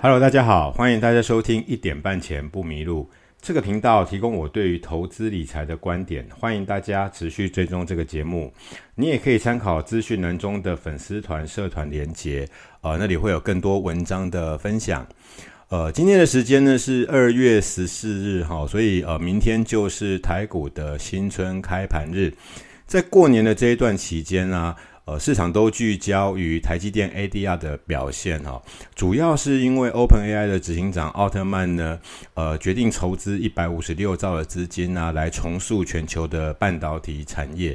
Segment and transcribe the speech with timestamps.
[0.00, 3.10] Hello，大家好，欢迎大家收听一点半前不迷路
[3.42, 8.52] 这个频道，提供我对于投资理财的观点，欢迎大家持续追踪这个节目。
[8.94, 12.48] 你也可以参考资讯栏中的粉丝团、社团连结，
[12.80, 15.04] 呃，那里会有更多文章的分享。
[15.68, 22.32] 呃，今天的时间呢是二月十四日，哈，所以呃，明天就是台股的新春开盘日，
[22.86, 24.76] 在过年的这一段期间呢。
[25.08, 28.60] 呃，市场都聚焦于台积电 ADR 的表现哈，
[28.94, 31.98] 主要是因为 OpenAI 的执行长奥特曼呢，
[32.34, 37.74] 呃，决定筹资一百五十六兆的资金啊，来重塑全球的半导体产业。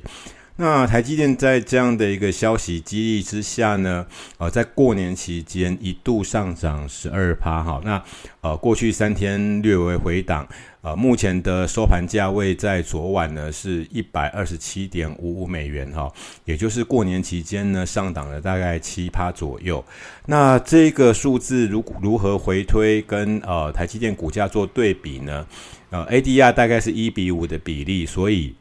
[0.55, 4.05] 那台积电在这样的一个消息激励之下呢，
[4.37, 8.03] 呃，在过年期间一度上涨十二趴哈，那
[8.41, 10.47] 呃，过去三天略微回档。
[10.81, 16.11] 呃，目前的收盘价位在昨晚呢是一百二十七点五五美元哈，
[16.43, 19.83] 也就是过年期间呢上涨了大概七趴左右。
[20.27, 25.47] 那这个数字如如何回推跟呃台积电股价做对比呢？
[25.89, 28.53] 呃，ADR 大概是一比五的比例，所以。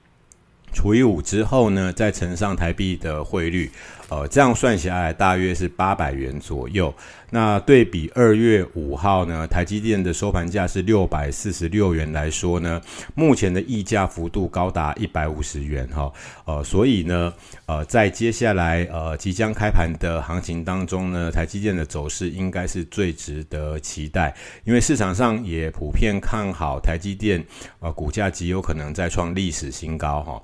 [0.73, 3.71] 除以五之后呢，再乘上台币的汇率，
[4.13, 6.95] 呃，这样算下来大约是八百元左右。
[7.31, 12.79] 那对比二月五号呢，台积电的收盘价是六百四十六元来说呢，
[13.15, 16.13] 目前的溢价幅度高达一百五十元哈。
[16.45, 17.33] 呃，所以呢，
[17.65, 27.43] 呃，在接下来呃即将开盘的行情当中呢，台积电的走势应该是最值得期待，因为市场上也普遍看好台积电，
[27.81, 30.43] 呃，股价极有可能再创历史新高哈。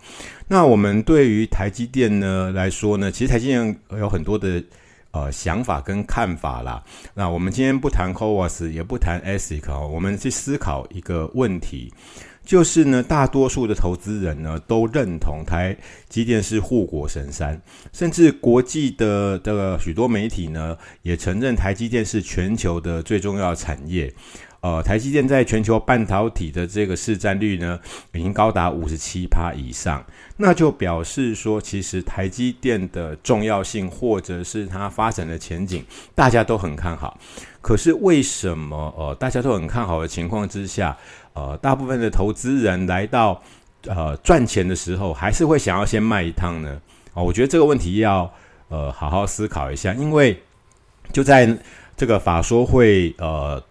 [0.51, 3.58] 那我们对于台积电呢来说呢，其实台积电
[3.99, 4.63] 有很多的
[5.11, 6.83] 呃想法跟看法啦。
[7.15, 11.93] 那我们今天不谈 c o v a s 也不谈 ASIC 哦，我们去思考一个问题，
[12.45, 15.77] 就是呢，大多数的投资人呢都认同台
[16.09, 17.61] 积电是护国神山，
[17.93, 24.13] 甚至国际的的许多媒体呢也承认台积电是全球的最重要产业。
[24.61, 27.79] 呃，台积电在全球半导体的这个市占率呢，
[28.13, 30.05] 已经高达五十七趴以上，
[30.39, 37.17] 那就表示说，其实台积电的重要性或者是它发展的前景，大家都很看好。
[37.61, 40.97] 可是为什么呃，大家都很看好的情况之下，
[41.35, 43.41] 呃，大部分的投资人来到
[43.87, 46.81] 呃赚钱的时候，还是会想要先卖一趟呢？
[47.15, 48.29] 哦，我觉得这个问题要
[48.71, 50.43] 呃好好思考一下，因为
[51.13, 51.57] 就在
[51.97, 53.63] 这个法说会呃。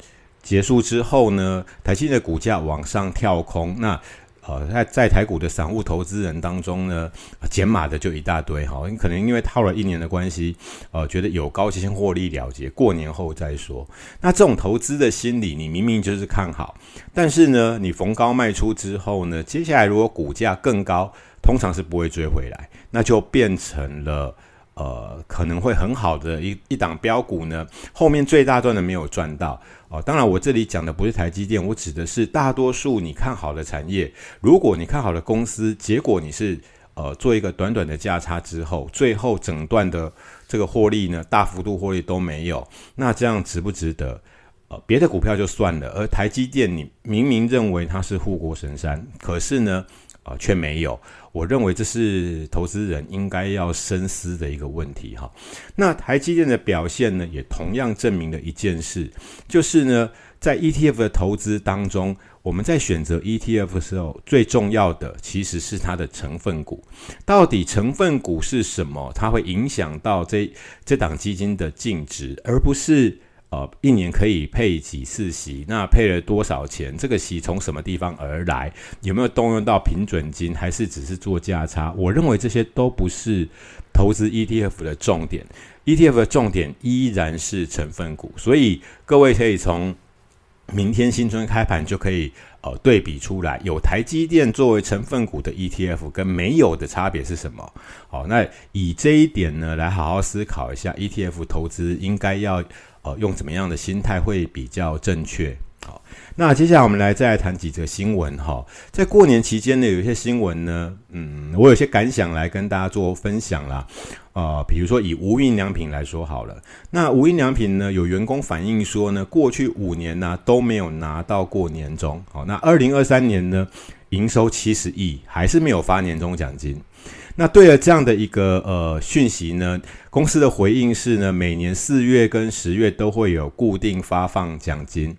[0.47, 3.99] 结束之后呢，台积的股价往上跳空，那
[4.47, 7.11] 呃，在在台股的散户投资人当中呢，
[7.51, 10.55] 减码的就一大堆哈，你可能因为套了一年的关系，
[10.91, 13.85] 呃，觉得有高先获利了结，过年后再说。
[14.21, 16.77] 那这种投资的心理，你明明就是看好，
[17.13, 24.33] 但是呢，你逢高卖出之后呢，接下来如果股价更高，通常是不会追回来，那就变成了。
[24.79, 30.01] 呃，可能会很好的一一档标股呢，后面最大段的没有赚到哦。
[30.01, 34.11] 当然，我这里讲的不是台积电，我指的是大多数你看好的产业。
[34.41, 36.59] 如果你看好的公司，结果你是
[36.93, 40.11] 呃做一个短短的价差之后，最后整段的
[40.47, 44.21] 这个获利呢，大幅度获利都没有，那这样值不值得？
[44.69, 49.85] 呃，别的股票就算了，而台积电你明明认为它是护国神山，可是呢？
[50.27, 50.99] 啊，却没有。
[51.31, 55.31] 我认为这是投资人应该要深思的一个问题哈。
[55.75, 59.09] 那台积电的表现呢，也同样证明了一件事，
[59.47, 66.83] 就是呢，在 ETF 的投资当中，我们在选择 ETF 的时候，最重要的其实是它的成分股。
[67.23, 69.11] 到底成分股是什么？
[69.15, 70.51] 它会影响到这
[70.83, 73.19] 这档基金的净值，而不是。
[73.49, 75.63] 呃，一年可以配几次息？
[75.69, 76.97] 那配了多少钱？
[76.97, 78.69] 这个息从什么地方而来？
[79.01, 80.53] 有没有动用到平准金？
[80.53, 81.93] 还是只是做价差？
[81.93, 83.47] 我认为这些都不是
[83.93, 85.45] 投资 ETF 的重点。
[85.85, 88.33] ETF 的重点依然是成分股。
[88.35, 89.95] 所以各位可以从
[90.73, 97.73] 明天新春开盘就可以呃对比出来，有台积电作为成分股的 ETF 跟没有的差别是什么？
[98.09, 102.61] 好，那以这一点呢来好好思考一下，ETF 投资应该要。
[103.07, 105.55] 呃，用怎么样的心态会比较正确？
[105.85, 106.01] 好，
[106.35, 108.65] 那接下来我们来再来谈几则新闻哈。
[108.91, 113.87] 在过年期间呢，有一些新闻呢，嗯，我有些感想来跟大家做分享啦。
[114.33, 122.21] 呃，比如说以无印良品来说好了，那无印良品呢，有员工反映说呢，过去五年呢都没有拿到过年终。
[122.31, 123.65] 好，那二零二三年呢，
[124.09, 126.81] 营收七十亿，还是没有发年终奖金。
[127.39, 129.79] 那对了，这样的一个呃讯息呢，
[130.09, 135.15] 公司的回应是呢，每年四月跟十月都会有固定发放奖金。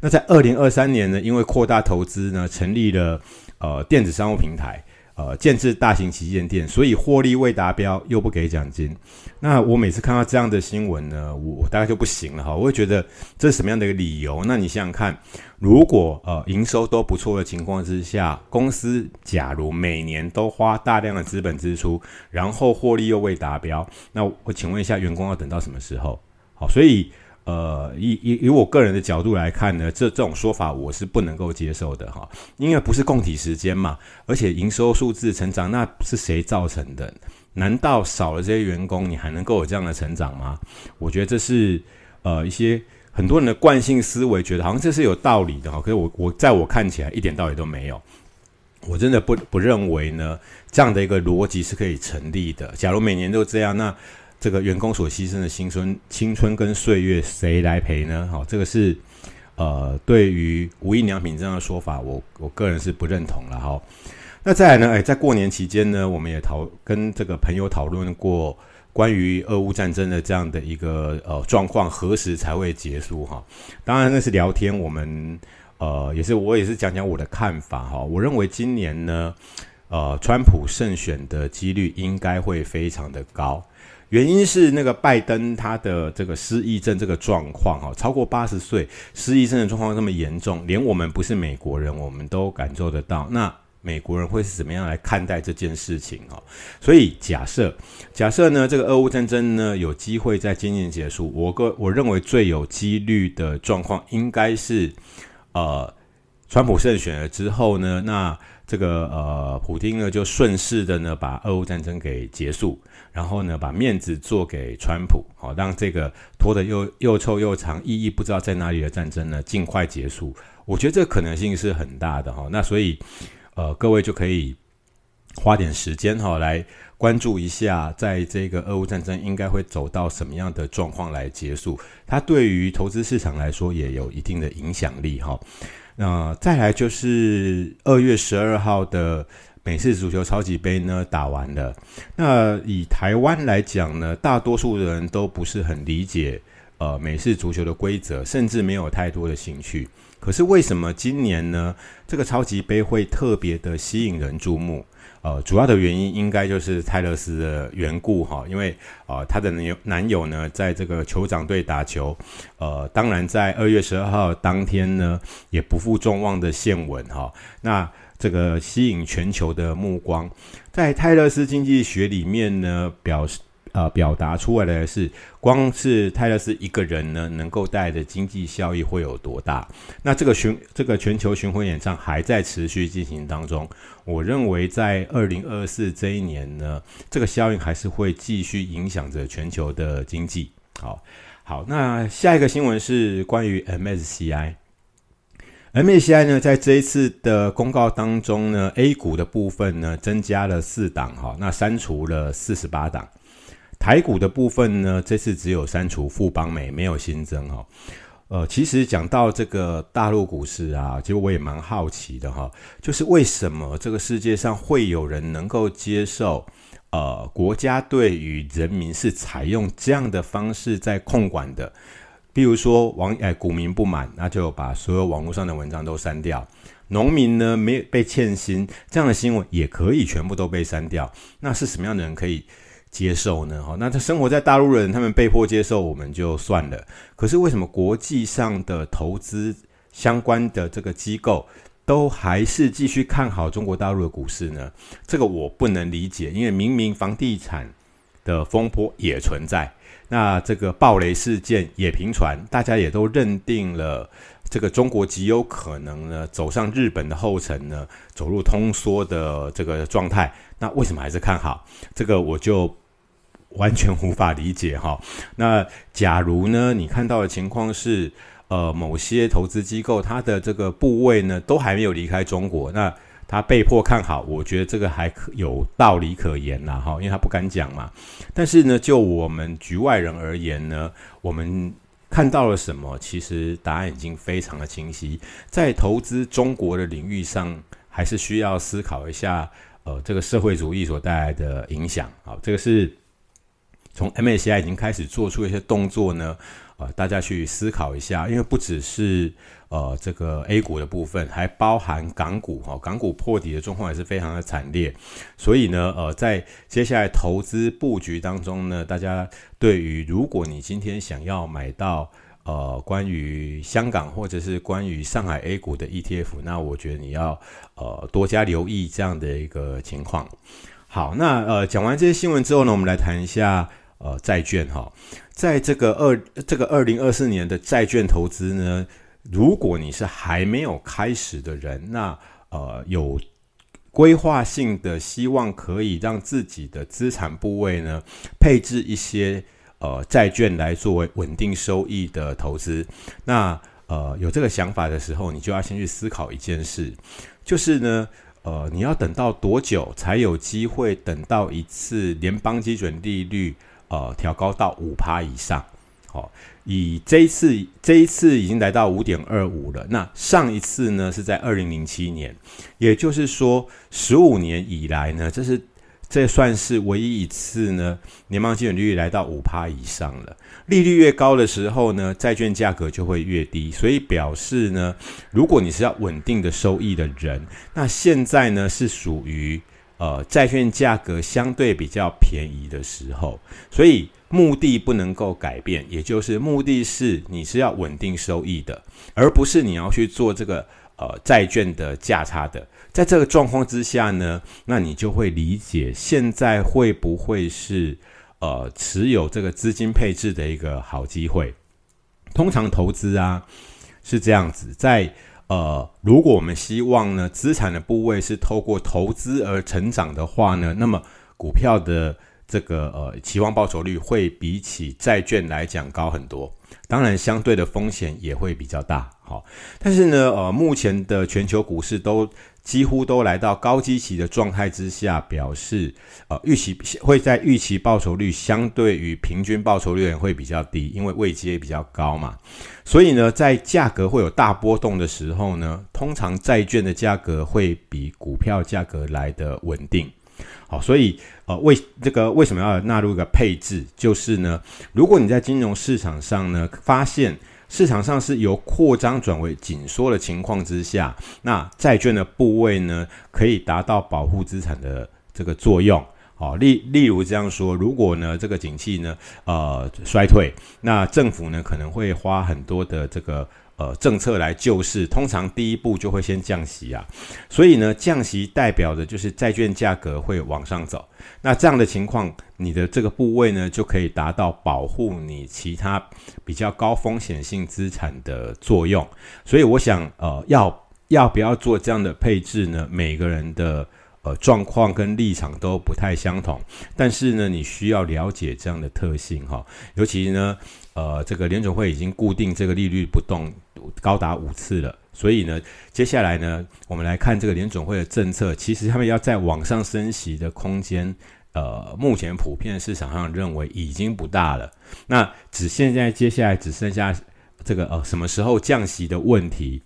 [0.00, 3.18] 那在二零二三年呢，因为扩大投资呢，成立了
[3.56, 4.84] 呃电子商务平台，
[5.14, 8.94] 呃建制大型旗舰店，所以获利未达标又不给奖金。
[9.44, 13.04] 那我每次看到这样的新闻呢，我大概就不行了哈，我会觉得
[13.36, 14.44] 这是什么样的一个理由？
[14.44, 15.18] 那你想想看，
[15.58, 22.00] 如果呃营收都不错的情况之下，公司假如每年都花大量的资本支出，
[22.30, 26.20] 然后获利又未达标，那我请问一下，员工要等到什么时候？
[26.54, 27.10] 好，所以。
[27.44, 37.12] 呃，以以以我个人的角度来看呢，这这种说法我是不能够接受的哈，因为不是供体时间嘛，而且营收数字成长，那是谁造成的？
[37.54, 40.58] 难道少了这些员工，你还能够有这样的成长吗？
[40.98, 41.80] 我觉得这是
[42.22, 48.00] 呃一些很多人的惯性思维，觉得好像这是有道理的哈，可是我我在我看起来一点道理都没有，
[48.86, 50.38] 我真的不不认为呢
[50.70, 52.72] 这样的一个逻辑是可以成立的。
[52.74, 53.94] 假如每年都这样，那
[54.40, 58.26] 这个员工所牺牲的青春、青春跟岁月，谁来赔呢？
[58.32, 58.96] 好，这个是
[59.56, 63.80] 呃，对于无印良品这样的说法，我我个人是不认同了哈。
[64.44, 64.90] 那再来呢？
[64.90, 68.58] 哎，在过年期间呢，我们也讨跟这个朋友讨论过
[68.92, 73.24] 关于俄乌战争的这样的一个呃状况，何时才会结束？
[73.24, 73.40] 哈，
[73.84, 75.38] 当然那是聊天，我们
[75.78, 78.00] 呃也是我也是讲讲我的看法哈。
[78.00, 79.32] 我认为今年呢，
[79.88, 83.64] 呃，川普胜选的几率应该会非常的高。
[84.08, 93.28] 原因是那个拜登他的这个失忆症这个状况哈，超过八十岁失忆症的状况那么严重，连我们不是美国人，我们都感受得到。
[93.30, 96.42] 那美国人会是怎么样来看待这件事情哈？
[96.80, 97.76] 所以假设
[98.12, 104.90] 假设呢，这个俄乌战争呢有机会在今年结束，我个我认为最有几率的状况应该是
[105.52, 105.92] 呃，
[106.48, 112.80] 川普胜选了之后呢，那这个呃，普京呢就顺势的呢把俄乌战争给结束。
[113.12, 120.34] 然后呢，把面子做给川普，好让这个拖得又又臭又长、意义不知道在哪里的战争呢，尽快结束。
[120.64, 122.48] 我觉得这个可能性是很大的哈。
[122.50, 122.98] 那所以，
[123.54, 124.56] 呃，各位就可以
[125.36, 126.64] 花点时间哈，来
[126.96, 131.78] 关注一下，在这个俄乌战争应该会走到什么样的状况来结束。
[132.06, 135.38] 它对于投资市场来说也有一定的影响力哈。
[135.96, 139.26] 那再来就是二月十二号的。
[139.64, 141.72] 美式足球超级杯呢打完了，
[142.16, 146.42] 那以台湾来讲呢，大多数人都不是很理解
[146.78, 149.88] 呃美式足球的规则，甚至没有太多的兴趣。
[150.22, 151.74] 可是为什么今年呢
[152.06, 154.86] 这个超级杯会特别的吸引人注目？
[155.22, 158.76] 呃，主要的原因应该就是泰勒斯的缘故哈，因为
[159.06, 162.16] 啊他的男友男友呢在这个酋长队打球，
[162.58, 165.20] 呃，当然在二月十二号当天呢
[165.50, 167.32] 也不负众望的献吻哈，
[167.62, 167.90] 那。
[168.18, 170.30] 这个吸引全球的目光，
[170.70, 173.40] 在泰勒斯经济学里面呢，表示
[173.72, 175.10] 呃表达出来的是，
[175.40, 179.66] 光是泰勒斯一个人呢，能够带的经济效益会有多大？
[180.02, 183.68] 那这个巡这个全球巡回演唱还在持续进行当中，
[184.04, 190.52] 我认为在二零二四这一年呢，这个效应还是会继续影响着全球的经济。
[190.80, 191.02] 好，
[191.42, 194.54] 好，那下一个新闻是关于 MSCI。
[195.72, 203.08] MSCI 呢，在这一次的公告当中呢，A 股的部分呢增加了四档哈，那删除了四十八档。
[203.82, 207.66] 台股的部分呢，这次只有删除富邦美，没有新增哈。
[208.28, 212.48] 呃，其实讲到这个大陆股市啊，其实我也蛮好奇的哈，
[212.80, 216.46] 就是为什么这个世界上会有人能够接受
[216.92, 221.72] 呃国家对于人民是采用这样的方式在控管的？
[222.32, 226.46] 比如说网哎股民不满，那就把所有网络上的文章都删掉。
[226.86, 231.12] 农民呢没被欠薪，这样的新闻也可以全部都被删掉。
[231.40, 232.46] 那是什么样的人可以
[232.92, 233.60] 接受呢？
[233.64, 236.86] 哈，那他生活在大陆人，他们被迫接受，我们就算了。
[237.16, 239.56] 可是为什么国际上的投资
[239.90, 241.46] 相关的这个机构
[241.86, 244.70] 都还是继续看好中国大陆的股市呢？
[245.06, 247.66] 这个我不能理解，因为明明房地产
[248.24, 249.72] 的风波也存在。
[250.08, 254.08] 那这个暴雷事件也频传，大家也都认定了
[254.50, 260.30] 这个中国极有可能呢走上日本的后尘呢，走入通缩的这个状态。
[260.58, 261.64] 那为什么还是看好？
[261.94, 262.72] 这个我就
[263.56, 265.00] 完全无法理解哈。
[265.36, 268.10] 那假如呢，你看到的情况是，
[268.48, 272.94] 呃，某些投资机构它的这个部位呢都还没有离开中国，那。
[273.28, 277.90] 他被迫看好，我觉得这个还可有道理可言呐，哈，因为他不敢讲嘛。
[278.34, 280.92] 但是呢，就我们局外人而言呢，
[281.22, 281.72] 我们
[282.10, 282.98] 看到了什么？
[282.98, 285.18] 其实答案已经非常的清晰。
[285.48, 289.48] 在投资中国的领域上，还是需要思考一下，
[289.84, 292.10] 呃，这个社会主义所带来的影响。
[292.24, 292.94] 好，这个是
[293.92, 296.36] 从 MSCI 已经开始做出一些动作呢。
[296.78, 299.32] 呃大家去思考一下，因为不只是
[299.68, 304.92] 呃这个 A 股的部分，还包含港股哈，港股破底的状况也是非常的惨烈。
[305.36, 309.28] 所以呢，呃，在接下来投资布局当中呢，大家
[309.60, 312.10] 对于如果你今天想要买到
[312.42, 317.38] 呃关于香港或者是关于上海 A 股的 ETF，那我觉得你要
[317.76, 320.28] 呃多加留意这样的一个情况。
[320.88, 323.68] 好，那呃讲完这些新闻之后呢，我们来谈一下
[324.02, 324.92] 呃债券哈，
[325.30, 328.86] 在这个二这个二零二四年的债券投资呢，
[329.30, 332.18] 如果你是还没有开始的人，那
[332.50, 333.20] 呃有
[333.92, 338.02] 规划性的希望可以让自己的资产部位呢
[338.40, 339.42] 配置一些
[339.78, 342.84] 呃债券来作为稳定收益的投资，
[343.24, 346.92] 那呃有这个想法的时候，你就要先去思考一件事，
[347.44, 348.08] 就是呢。
[348.44, 353.54] 呃，你要等到多久才有机会等到一次联邦基准利率
[353.92, 355.62] 呃调高到五趴以上？
[356.08, 356.32] 好，
[356.64, 359.86] 以这一次这一次已经来到五点二五了。
[359.90, 362.34] 那上一次呢是在二零零七年，
[362.78, 365.60] 也就是说十五年以来呢，这是。
[366.12, 370.36] 这算是唯一一次呢，联邦基准利率来到五趴以上了。
[370.66, 373.70] 利率越高的时候呢，债券价格就会越低。
[373.70, 374.94] 所以表示呢，
[375.30, 377.40] 如果你是要稳定的收益的人，
[377.72, 379.58] 那现在呢是属于
[380.02, 383.38] 呃债券价格相对比较便宜的时候。
[383.70, 388.82] 所以目的不能够改变，也就是目的是你是要稳定收益的，
[389.14, 390.66] 而不是你要去做这个
[390.96, 392.66] 呃债券的价差的。
[392.92, 397.96] 在这个状况之下呢，那你就会理解现在会不会是
[398.40, 401.54] 呃持有这个资金配置的一个好机会。
[402.34, 403.46] 通常投资啊
[404.02, 405.14] 是这样子，在
[405.52, 411.02] 呃如果我们希望呢资产的部位是透过投资而成长的话呢，那么
[411.36, 412.16] 股票的
[412.46, 416.52] 这个呃期望报酬率会比起债券来讲高很多，
[416.88, 419.10] 当然相对的风险也会比较大。
[419.20, 419.44] 好，
[419.78, 422.28] 但是呢呃目前的全球股市都。
[422.62, 425.92] 几乎都来到高基期的状态之下，表示
[426.28, 432.38] 呃预期会在预期报酬率相对于平均报酬率会比较低，因为位阶比较高嘛。
[432.84, 440.08] 所以呢，在价格会有大波动的时候呢，通常债券的价格会比股票价格来的稳定。
[440.68, 443.84] 好，所以呃为这个为什么要纳入一个配置？
[443.96, 444.60] 就是呢，
[444.92, 447.36] 如果你在金融市场上呢发现。
[447.72, 456.04] 市场上是由扩张转为紧缩的情况之下，那债券的部位呢，可以达到保护资产的这个作用。
[456.34, 460.52] 好，例例如这样说，如果呢这个景气呢呃衰退，
[460.82, 463.48] 那政府呢可能会花很多的这个。
[463.76, 467.04] 呃，政策来救市，通常第一步就会先降息啊，
[467.48, 471.04] 所以呢，降息代表的就是债券价格会往上走。
[471.40, 476.04] 那这样的情况，你的这个部位呢，就可以达到保护你其他
[476.44, 479.06] 比较高风险性资产的作用。
[479.44, 482.86] 所以，我想，呃，要要不要做这样的配置呢？
[482.90, 483.88] 每个人的
[484.22, 486.60] 呃状况跟立场都不太相同，
[486.94, 489.64] 但是呢，你需要了解这样的特性哈，
[489.94, 490.56] 尤其呢，
[490.94, 493.52] 呃，这个联准会已经固定这个利率不动。
[494.00, 498.54] 高达五次了，所以呢，接下来呢，我们来看这个联准会的政策。
[498.54, 501.12] 其实他们要在往上升息的空间，
[501.52, 504.70] 呃，目前普遍市场上认为已经不大了。
[505.08, 507.12] 那只现在接下来只剩下
[507.64, 509.82] 这个呃什么时候降息的问题。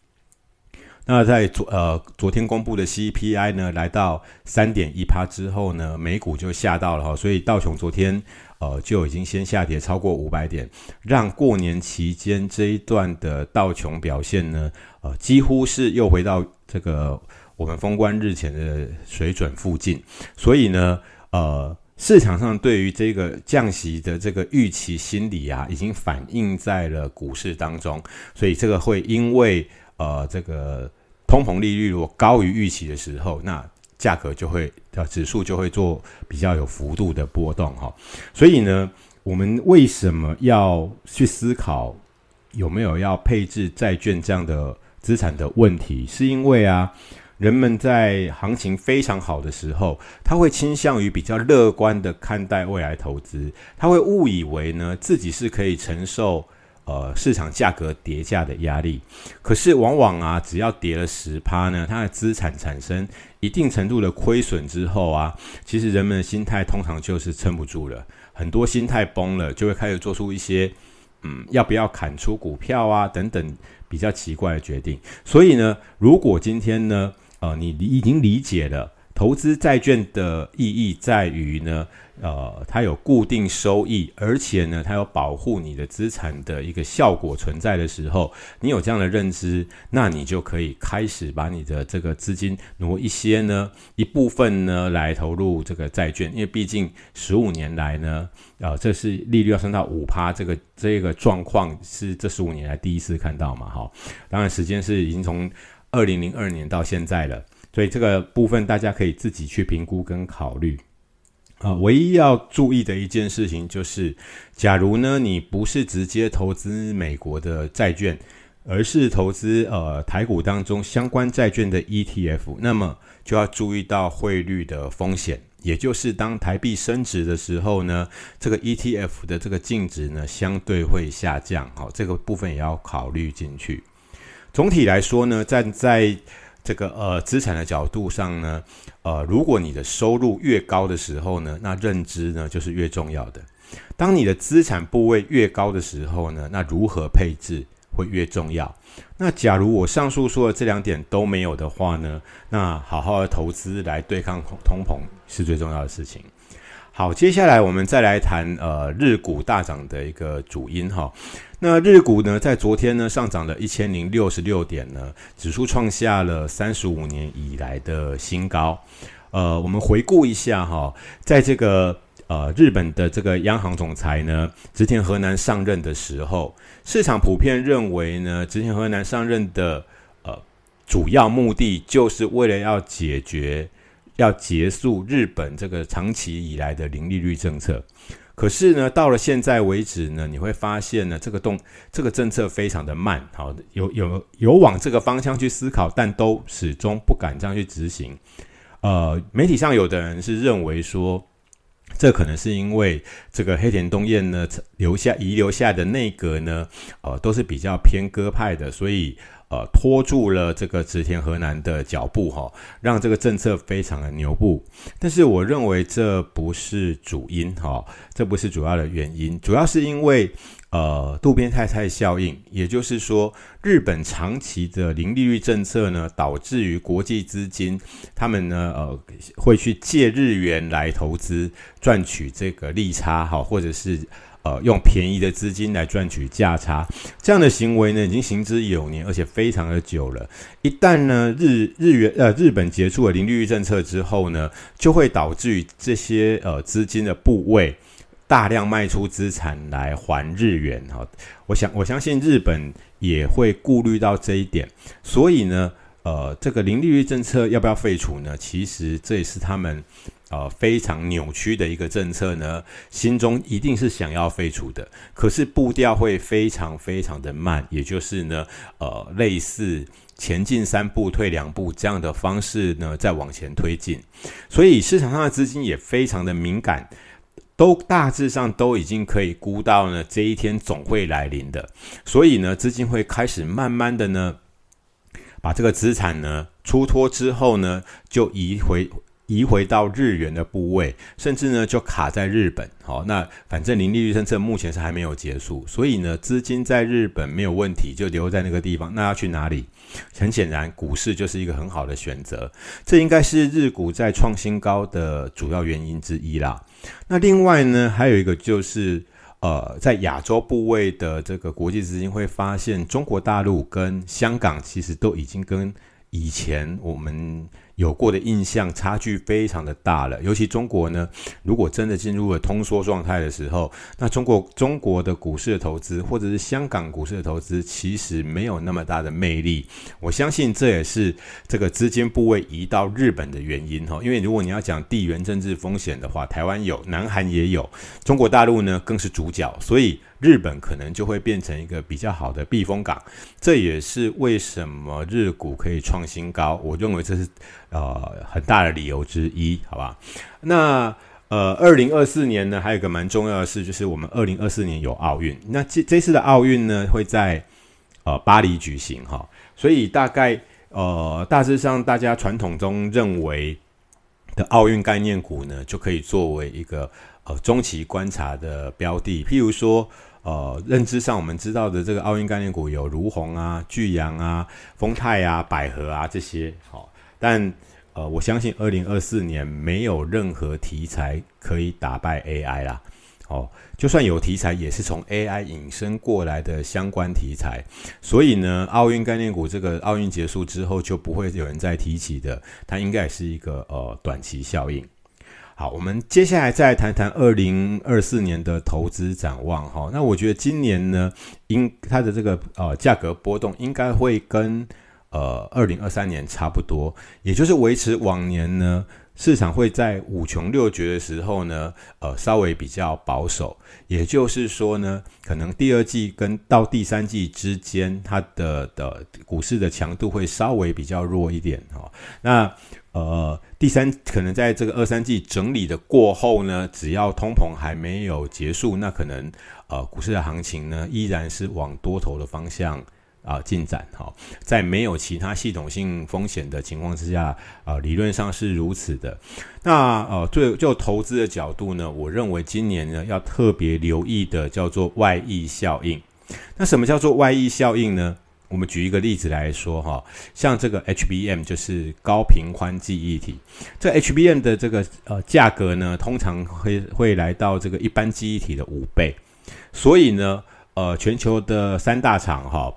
[1.06, 8.22] 那在昨呃昨天公布的 CPI 呢，来到三点一趴之后呢，美股就下到了哈，所以道琼昨天。
[8.58, 10.66] 呃，就已经先下跌超过五百点，
[11.02, 14.72] 让过年期间这一段的道琼表现呢，
[15.02, 17.20] 呃，几乎是又回到这个
[17.56, 20.02] 我们封关日前的水准附近。
[20.38, 20.98] 所以呢，
[21.32, 28.02] 呃，市场上对于这个降息的这个预期心理啊，已经反映在了股市当中。
[28.34, 30.90] 所以这个会因为呃，这个
[31.26, 33.64] 通膨利率如果高于预期的时候，那
[33.98, 37.90] 价格就会呃指数就会做比较有幅度的波动哈，
[38.34, 38.90] 所以呢，
[39.22, 41.96] 我们为什么要去思考
[42.52, 46.06] 有没有要配置债券这样的资产的问题？
[46.06, 46.92] 是因为啊，
[47.38, 56.44] 人们在行情非常好的时候，他会倾向于比较乐观的看待未来投资，他会误以为呢自己是可以承受。
[56.86, 59.00] 呃，市场价格叠价的压力，
[59.42, 63.06] 可是往往啊，只要跌了十趴呢，它的资产产生
[63.40, 70.72] 一定程度的亏损之后啊，其实人们的心态通常就是撑不住了，很多心态崩了，就会开始做出一些
[71.22, 73.56] 嗯，要不要砍出股票啊等等
[73.88, 74.96] 比较奇怪的决定。
[75.24, 81.88] 所以呢，如果今天呢，呃，你已经理解了投资债券的意义在于呢。
[82.22, 98.26] 呃，它有固定收益，而且呢，它有保护你的资产的一个效果存在的时候，你有这样的认知，那你就可以开始把你的这个资金挪一些呢，一部分呢来投入这个债券，因为毕竟十五年来呢，
[98.60, 103.92] 呃，这是利率要升到五趴，这个这个状况是这十五年来第一次看到嘛，哈，
[104.30, 105.50] 当然时间是已经从
[105.90, 107.44] 二零零二年到现在了，
[107.76, 110.78] 所以这个部分大家可以自己去评估跟考虑。
[111.58, 114.16] 啊，唯一要注意的一件事情就是，
[114.54, 118.18] 假如呢你不是直接投资美国的债券，
[118.64, 128.08] 而是投资呃台股当中相关债券的 ETF，那么就要注意到汇率的风险，也就是当台币升值的时候呢，
[128.40, 131.70] 这个 ETF 的这个净值呢相对会下降。
[131.74, 133.84] 好，这个部分也要考虑进去。
[134.54, 136.16] 总体来说呢，站在
[136.66, 138.60] 这个呃资产的角度上呢，
[139.02, 143.40] 呃，如果你的收入越高的时候呢，那认知呢就是越重要的。
[143.96, 147.64] 当你的资产部位越高的时候呢，那如何配置
[147.96, 148.74] 会越重要。
[149.16, 152.20] 那假如我上述说的这两点都没有的话呢，
[152.50, 156.20] 那好好的投资来对抗通膨是最重要的事情。
[156.98, 161.12] 好，接下来我们再来谈呃日股大涨的一个主因哈。
[161.58, 168.82] 那日股呢，在昨天呢上涨了一千零六十六点呢，指数创下了三十五年以来的新高。
[169.30, 171.94] 呃，我们回顾一下哈，在这个
[172.28, 179.84] 呃日本的这个央行总裁呢，植田河南上任的时候，市场普遍认为呢，植田河南上任的
[180.22, 180.34] 呃
[180.86, 183.68] 主要目的就是为了要解决。
[184.16, 187.84] 要结束日本这个长期以来的零利率政策，
[188.34, 191.58] 可是呢，到了现在为止呢，你会发现呢，这个动
[191.92, 198.18] 这个政策非常的慢，好，有有有往这个方向去思考，但都始终不敢这样去执行。
[198.80, 201.26] 呃，媒体上有的人是认为说，
[201.98, 206.68] 这可能是因为这个黑田东彦呢留下遗留下的内阁呢，
[207.00, 209.16] 呃，都是比较偏鸽派的，所以。
[209.48, 214.60] 呃，拖住了这个植田河南的脚步哈，让这个政策非常的牛步。
[214.98, 220.28] 但是我认为这不是主因哈，这不是主要的原因，主要是因为
[220.76, 227.80] 呃渡边太太效应，也就是说，日本长期的零利率政策呢，导致于国际资金
[228.14, 228.98] 他们呢呃
[229.36, 234.00] 会去借日元来投资，赚取这个利差哈，或者是。
[234.46, 236.86] 呃，用便宜的资金来赚取价差，
[237.20, 240.30] 这样的行为呢，已经行之有年，而且非常的久了。
[240.62, 247.74] 一旦呢，日日元呃日本结束了零利率政策之后呢，就会导致于这些呃资金的部位
[248.26, 251.06] 大量卖出资产来还日元哈。
[251.46, 254.68] 我想我相信日本也会顾虑到这一点，
[255.02, 258.36] 所以呢，呃，这个零利率政策要不要废除呢？
[258.36, 259.82] 其实这也是他们。
[260.28, 262.60] 呃，非常扭曲的一个政策呢，
[262.90, 268.44] 心中一定是想要废除的，可是步调会非常非常的慢，也就是呢，
[268.78, 269.86] 呃，类似
[270.18, 274.02] 前进三步退两步这样的方式呢，在往前推进，
[274.48, 276.90] 所以市场上的资金也非常的敏感，
[277.56, 281.68] 都大致上都已经可以估到呢，这一天总会来临的，
[282.04, 284.36] 所以呢，资金会开始慢慢的呢，
[285.40, 288.90] 把这个资产呢出脱之后呢，就移回。
[289.26, 292.68] 移回到日元的部位，甚至呢就卡在日本。
[292.82, 298.94] 好，那反正零利率政策目前是还没有结束，所以呢资金在日本没有问题，就留在那个地方。
[298.94, 299.64] 那要去哪里？
[300.16, 302.50] 很显然，股市就是一个很好的选择。
[302.84, 306.64] 这应该是日股在创新高的主要原因之一啦。
[307.08, 309.04] 那另外呢，还有一个就是，
[309.40, 315.74] 呃，在亚洲部位的这个国际资金会发现，中国大陆跟香港其实都已经跟
[316.10, 317.48] 以前我们。
[317.76, 321.08] 有过的印象差距非常的大了，尤其中国呢，
[321.42, 329.66] 如果真的进入了通缩状态的时候，那中国中国的股市的投资，或者是香港股市的投资，其实没有那么大的魅力。
[330.00, 331.14] 我相信这也是
[331.46, 334.00] 这个资金部位移到日本的原因哈。
[334.02, 337.68] 因为如果你要讲地缘政治风险的话，台湾有，南韩也有，
[338.02, 340.00] 中国大陆呢更是主角，所以。
[340.20, 343.00] 日本可能就会变成一个比较好的避风港，
[343.40, 346.60] 这也是为什么日股可以创新高。
[346.64, 347.28] 我认为这是
[347.70, 349.98] 呃很大的理由之一，好吧？
[350.40, 350.94] 那
[351.28, 355.36] 呃，二零二四年呢，还有一个蛮重要的事，就是我们二零二四年有奥运。
[355.48, 357.44] 那这这次的奥运呢，会在
[358.04, 363.58] 呃巴黎举行哈，所以大概呃大致上大家传统中认为
[364.36, 366.88] 的奥运概念股呢，就可以作为一个
[367.26, 369.88] 呃中期观察的标的，譬如说。
[370.26, 377.54] 呃，认知上我们知道的这个奥运概念股有如虹啊、巨阳啊、丰泰啊、百合啊这些，好，但
[377.92, 382.82] 呃，我相信二零二四年没有任何题材可以打败 AI 啦。
[383.28, 387.64] 哦，就算有题材，也是从 AI 引申过来的相关题材。
[388.02, 394.84] 所以呢，奥运概念股这个奥运结束之后就不会有人再提起的，它应该也是一个呃短期效应。
[395.58, 399.88] 好，我们接下来再谈谈二零二四年的投资展望哈。
[399.90, 401.10] 那我觉得今年呢，
[401.46, 404.68] 应它的这个呃价格波动应该会跟
[405.08, 408.84] 呃二零二三年差不多，也就是维持往年呢
[409.16, 421.90] 市场会在五穷六绝的时候呢，呃稍微比较保守，也就是说呢，可能第二季跟到第三季之间，它的的股市的强度会稍微比较弱一点哈。
[422.20, 422.54] 那
[422.92, 429.30] 呃，第三可能在这个二三季整理的过后呢，只要通膨还没有结束，那可能
[429.68, 432.82] 呃股市的行情呢依然是往多头的方向
[433.26, 434.10] 啊进展哈。
[434.40, 439.18] 在没有其他系统性风险的情况之下，啊理论上是如此的。
[439.64, 446.00] 那呃，就就投资的角度呢，我认为今年呢要特别留意的叫做外溢效应。
[446.56, 448.16] 那什么叫做外溢效应呢？
[448.48, 453.34] 我们举一个例子来说哈，像这个 HBM 就是高频宽记忆体，
[453.80, 459.16] 这 HBM 的这个呃价格呢，通常会会来到这个一般记忆体的五倍，
[459.72, 460.40] 所以呢，
[460.74, 462.72] 呃，全球的三大厂哈，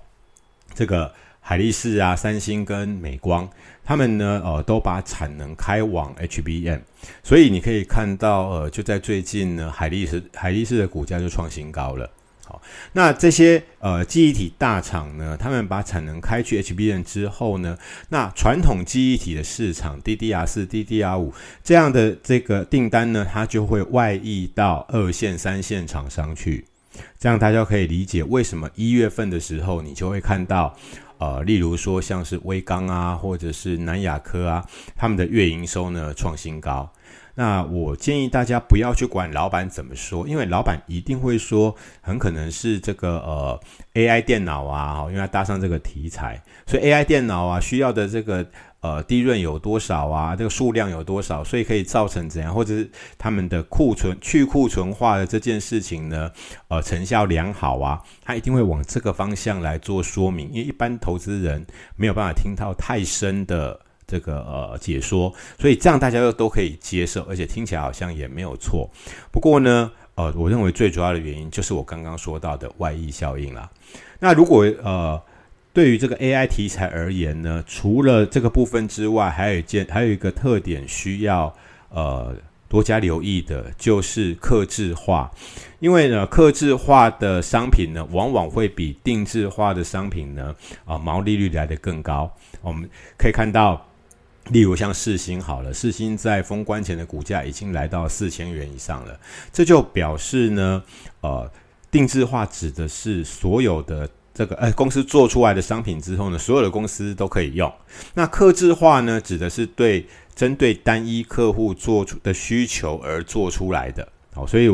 [0.79, 1.11] 这个
[1.41, 3.45] 海力士啊、三星跟美光，
[3.83, 6.79] 他们呢，呃，都把产能开往 HBM，
[7.21, 12.09] 所以你可以看到，呃，就在最近呢，海力士海力士的股价就创新高了。
[12.45, 12.61] 好，
[12.93, 26.68] 那这些呃记忆体大厂呢，他们把产能开去 HBM 之后呢，那传统记忆体的市场 DDR 四、DDR 五这样的这个订单呢，它就会外溢到二线、三线厂商去。
[27.19, 30.75] 这样大家可以理解为什么一月份的时候，你就会看到
[31.17, 36.89] 呃，例如说像是微刚啊，或者是南亚科啊，他们的月营收呢创新高。
[37.35, 43.59] 那我建议大家不要去管老板怎么说，因为老板一定会说，很可能是这个呃
[43.93, 48.45] AI 电脑啊，因为搭上这个题材，所以 AI 电脑啊需要的这个
[48.81, 56.31] 呃利润有多少啊，这个数量有多少，所以可以造成怎样，或者是他们的库存去库存化的这件事情呢，
[56.67, 61.65] 呃成效良好啊，他一定会往这个方向来做说明，因为一般投资人
[61.95, 63.79] 没有办法听到太深的。
[64.09, 68.89] 这个呃解说，所以这样大家都都可以接受，而且听起来好像也没有错。
[69.29, 73.69] 不过呢，呃，我认为最主要的原因就是我刚刚说到的外溢效应啦。
[74.19, 75.21] 那如果呃
[75.73, 81.55] 对于这个 AI 题材而言呢，除了这个部分之外，还有一件还有一个特点需要
[81.89, 82.35] 呃
[82.67, 85.31] 多加留意的，就是克制化。
[85.79, 90.55] 因为呢，克制化的商品呢，往往会比定制化的商品呢
[90.85, 92.31] 啊毛利率来得更高。
[92.61, 93.85] 我们可以看到。
[94.51, 99.19] 例如像世星好了，世星在封关前的股价已经来到四千元以上了，
[99.53, 100.81] 这就表示呢，
[101.21, 101.47] 呃，
[101.91, 107.69] 定制化指的是所有的这个呃公司做出来的商品之后呢，所有的公司都可以用。
[108.13, 114.07] 那客制化呢，指的是对针对单一客户做出的需求而做出来的。
[114.33, 114.69] 好，所以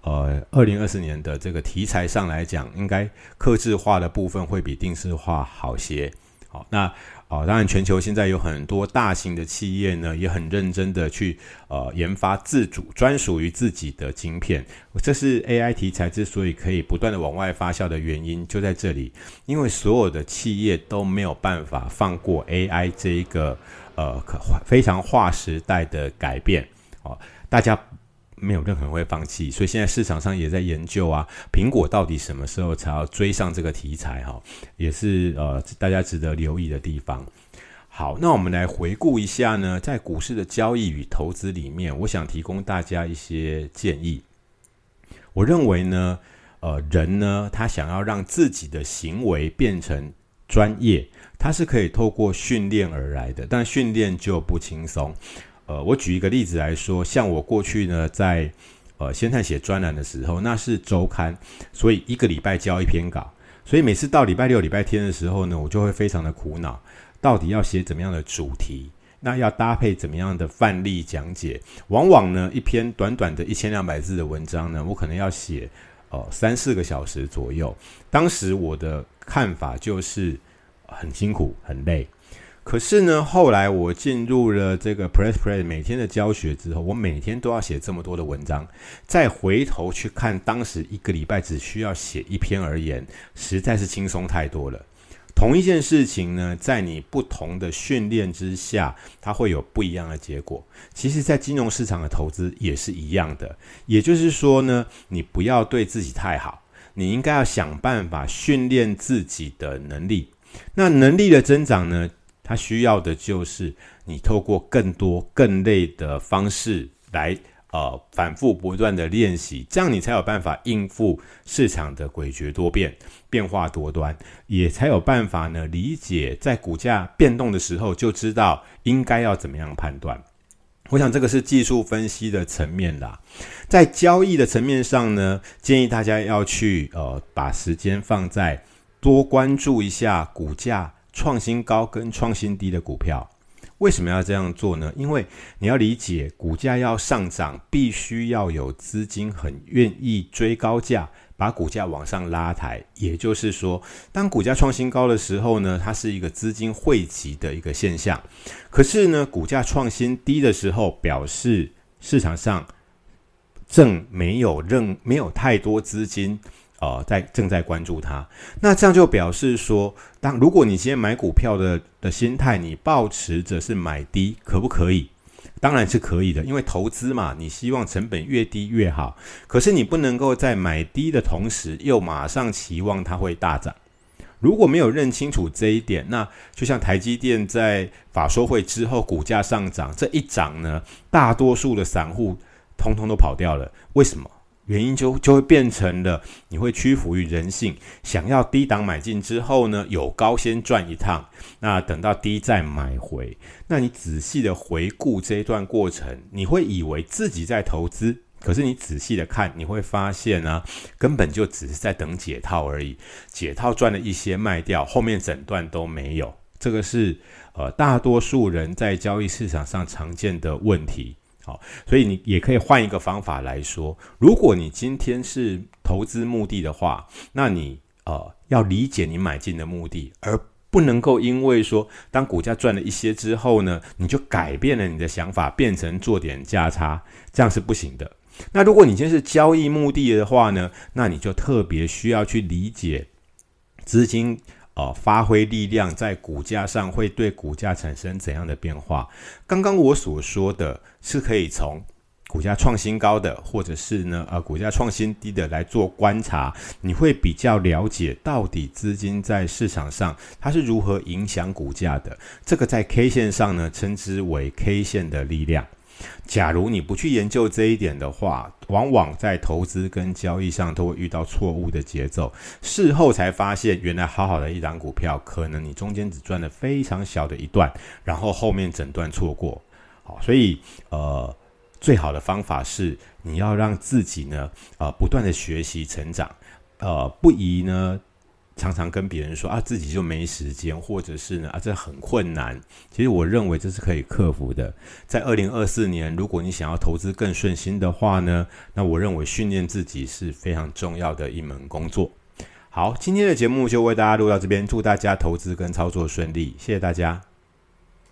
[0.00, 6.12] 呃，二零二四年的这个题材上来讲，应该客制化的部分会比定制化好些。
[6.48, 6.92] 好，那。
[7.34, 14.64] 啊，当然，全球现在有很多大型的企业呢，也很认真的去呃研发自主专属于自己的晶片。
[15.02, 19.12] 这是 AI 题材之所以可以不断的往外发酵的原因，就在这里。
[19.46, 23.58] 因为所有的企业都没有办法放过 AI 这一个
[23.96, 26.64] 呃可非常划时代的改变
[27.02, 27.18] 哦，
[27.48, 27.76] 大家。
[28.36, 34.42] 没有任何人会放弃，所以现在市场上也在研究啊，苹果到底什么时候才要追上这个题材哈，
[34.76, 37.26] 也是呃大家值得留意的地方。
[37.88, 44.22] 好，那我们来回顾一下呢，在股市的交易与投资里面，我想提供大家一些建议。
[45.32, 46.18] 我认为呢，
[46.58, 50.12] 呃，人呢，他想要让自己的行为变成
[50.48, 55.14] 专业，他是可以透过训练而来的，但训练就不轻松。
[55.66, 58.52] 呃，我举一个例子来说，像我过去呢，在
[58.98, 61.36] 呃先探写专栏的时候，那是周刊，
[61.72, 63.32] 所以一个礼拜交一篇稿，
[63.64, 66.78] 所以每次到礼拜六、礼拜天的时候呢，我就会非常的苦恼，
[67.20, 75.68] 到底要写怎么样的主题，那要搭配怎么样的范例讲解，往往呢，一篇短短的一千两百字的文章呢，我可能要写
[76.10, 77.74] 呃三四个小时左右，
[78.10, 80.38] 当时我的看法就是
[80.86, 82.06] 很辛苦、很累。
[82.64, 88.66] 可是呢，后来我进入了这个 Press Play 每天的教学之后，我每天都要写这么多的文章，
[89.06, 94.84] 再回头去看当时一个礼拜只需要写一篇而言，实在是轻松太多了。
[95.36, 100.64] 同一件事情呢，在你不同的训练之下，它会有不一样的结果。
[100.94, 103.58] 其实，在金融市场的投资也是一样的。
[103.84, 106.62] 也就是说呢，你不要对自己太好，
[106.94, 110.30] 你应该要想办法训练自己的能力。
[110.76, 112.08] 那能力的增长呢，
[112.44, 117.36] 它需要的就是你透过更多、更累的方式来。
[117.72, 122.96] 呃，反复不断的练习，这样你才有办法应付市场的诡谲多变、
[123.28, 130.22] 变化多端，也才有办法呢理解在股价变动的时候就知道应该要怎么样判断。
[130.90, 133.20] 我想这个是技术分析的层面啦，
[133.66, 138.62] 在交易的层面上呢，建议大家要去呃把时间放在
[139.00, 143.30] 多关注一下股价创新高跟创新低的股票。
[143.78, 144.92] 为什么要这样做呢？
[144.96, 145.26] 因为
[145.58, 152.82] 你要理解，股价要上涨，必须要有资金很愿意追高价，把股价往上拉抬。
[152.94, 158.22] 也就是说，当股价创新高的时候呢，它是一个资金汇集的一个现象。
[158.70, 162.64] 可是呢，股价创新低的时候，表示市场上
[163.68, 166.38] 正没有任没有太多资金。
[166.84, 168.28] 呃，在正在关注它，
[168.60, 175.08] 那这样就表示说，当如果你今天买股票的的心态，你保持着是买低，可不可以？
[175.60, 179.16] 当然是可以的，因为投资嘛，你希望成本越低越好。
[179.46, 183.74] 可是你不能够在买低的同时，又马上期望它会大涨。
[184.40, 192.36] 如果没有认清楚这一点，那就像台积电在法说会之后股价上涨，这一涨呢，大多数的散户
[192.76, 193.72] 通通都跑掉了。
[193.94, 194.30] 为什么？
[194.66, 201.28] 原因就就会变成了，你会屈服于人性，想要低档买进之后呢，有高先赚一趟，
[201.60, 203.36] 那等到低再买回。
[203.66, 210.62] 那你仔细的回顾这一段过程，你会以为自己在投资，可是你仔细的看，你会发现呢，
[210.96, 212.96] 根本就只是在等解套而已。
[213.28, 216.34] 解套赚了一些卖掉，后面整段都没有。
[216.58, 217.18] 这个是
[217.52, 221.16] 呃大多数人在交易市场上常见的问题。
[221.44, 238.10] 好，所以你也可以换一个方法来说，如果你今天是投资目的的话，那你呃要理解你买进的目的，而不能够因为说当股价赚了一些之后呢，你就改变了你的想法，变成做点价差，这样是不行的。
[238.52, 243.08] 那如果你今天是交易目的的话呢，那你就特别需要去理解
[243.84, 244.40] 资金。
[244.74, 249.08] 呃，发挥力量在股价上会对股价产生怎样的变化？
[249.46, 251.80] 刚刚我所说的是可以从
[252.26, 262.18] 股价创新高的，或者是呢，呃，股价创新低的来做观察，你会比较了解到底资金在市场上它是如何影响股价的。
[262.44, 265.64] 这个在 K 线上呢，称之为 K 线的力量。
[266.26, 272.32] 假如你不去研究这一点的话，往往在投资跟交易上都会遇到错误的节奏。
[272.62, 277.70] 事后才发现，原来好好的一档股票，可能你中间只赚了非常小的一段，
[278.02, 279.60] 然后后面整段错过。
[280.02, 281.34] 好，所以呃，
[281.80, 286.30] 最好的方法是你要让自己呢，呃，不断的学习成长，
[286.78, 288.00] 呃，不宜呢。
[288.56, 292.60] 常常跟别人说啊，自己就没时间，或者是呢啊，这很困难。
[292.90, 294.74] 其实我认为这是可以克服的。
[295.06, 302.10] 在二零二四年，如果你想要投资更顺心的话呢，那我认为训练自己是非常重要的一门工作。
[302.70, 307.33] 好，今天的节目就为大家录到这边，祝大家投资跟操作顺利，谢谢大家。